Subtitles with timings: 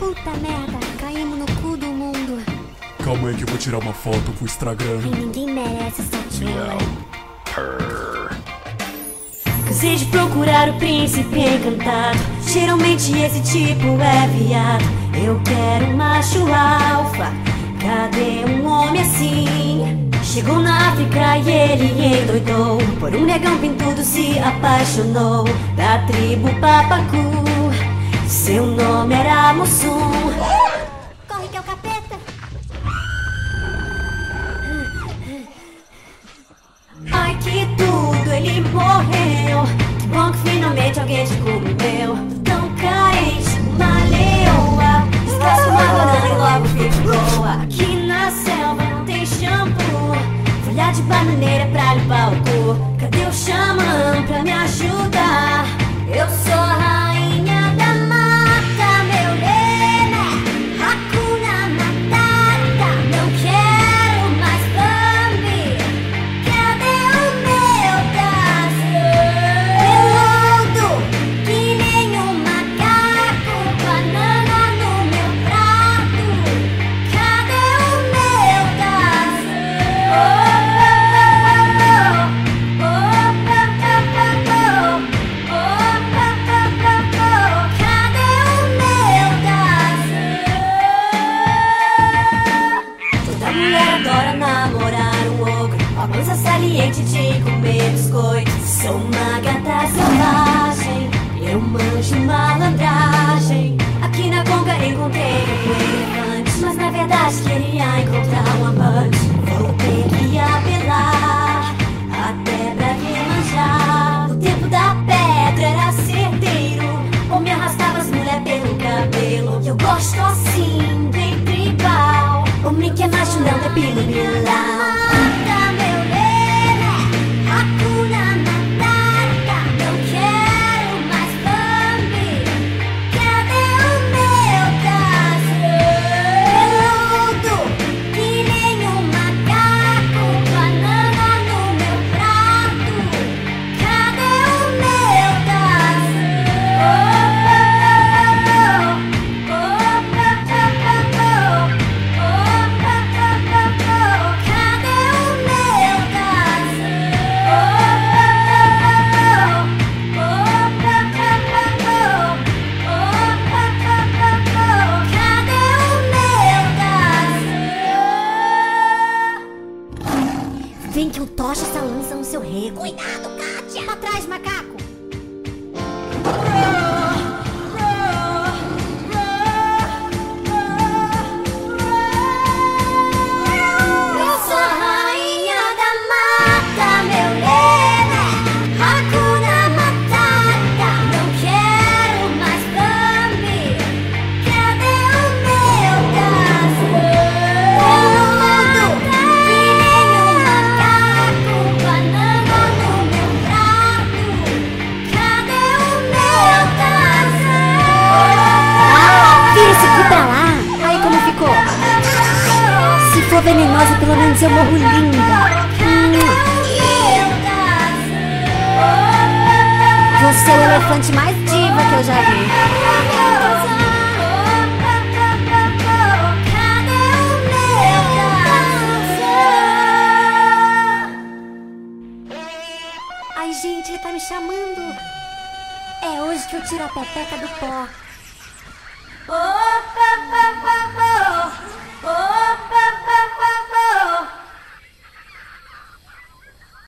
[0.00, 2.42] Puta merda, caímos no cu do mundo.
[3.04, 4.98] Calma aí que eu vou tirar uma foto pro Instagram.
[5.04, 6.78] E ninguém merece essa tchula.
[9.66, 12.18] Cansei de procurar o príncipe encantado.
[12.48, 14.84] Geralmente esse tipo é viado.
[15.22, 17.30] Eu quero um macho alfa.
[17.78, 20.10] Cadê um homem assim?
[20.22, 22.78] Chegou na África e ele endoidou.
[22.98, 25.44] Por um negão pintudo se apaixonou.
[25.76, 27.59] Da tribo Papacu.
[28.30, 29.98] Seu nome era Mussum.
[31.26, 32.16] Corre que é o capeta.
[37.10, 39.64] Ai que tudo, ele morreu.
[39.98, 41.34] Que bom que finalmente alguém te
[98.82, 101.10] Sou uma gata selvagem
[101.46, 103.76] Eu manjo malandragem.
[104.00, 109.18] Aqui na conga encontrei um elefante Mas na verdade queria encontrar um amante.
[109.58, 111.74] Vou ter que apelar
[112.10, 114.28] Até pra manjar.
[114.30, 119.60] No tempo da pedra era certeiro Ou me arrastava as mulheres pelo cabelo.
[119.62, 122.44] Eu gosto assim, bem tribal.
[122.64, 124.79] O Mickey é macho, não depilo bilão
[170.90, 172.80] Vem que eu tocho essa lança no seu rego.
[172.80, 173.84] Cuidado, Kátia.
[173.84, 174.76] Pra trás, macaco.
[213.40, 215.16] For venenosa, pelo menos eu morro linda.
[215.80, 216.12] Hum,
[220.20, 222.50] Você é o elefante mais diva que eu já vi.
[233.36, 234.94] Ai, gente, ele tá me chamando.
[236.02, 237.86] É hoje que eu tiro a pepeca do pó.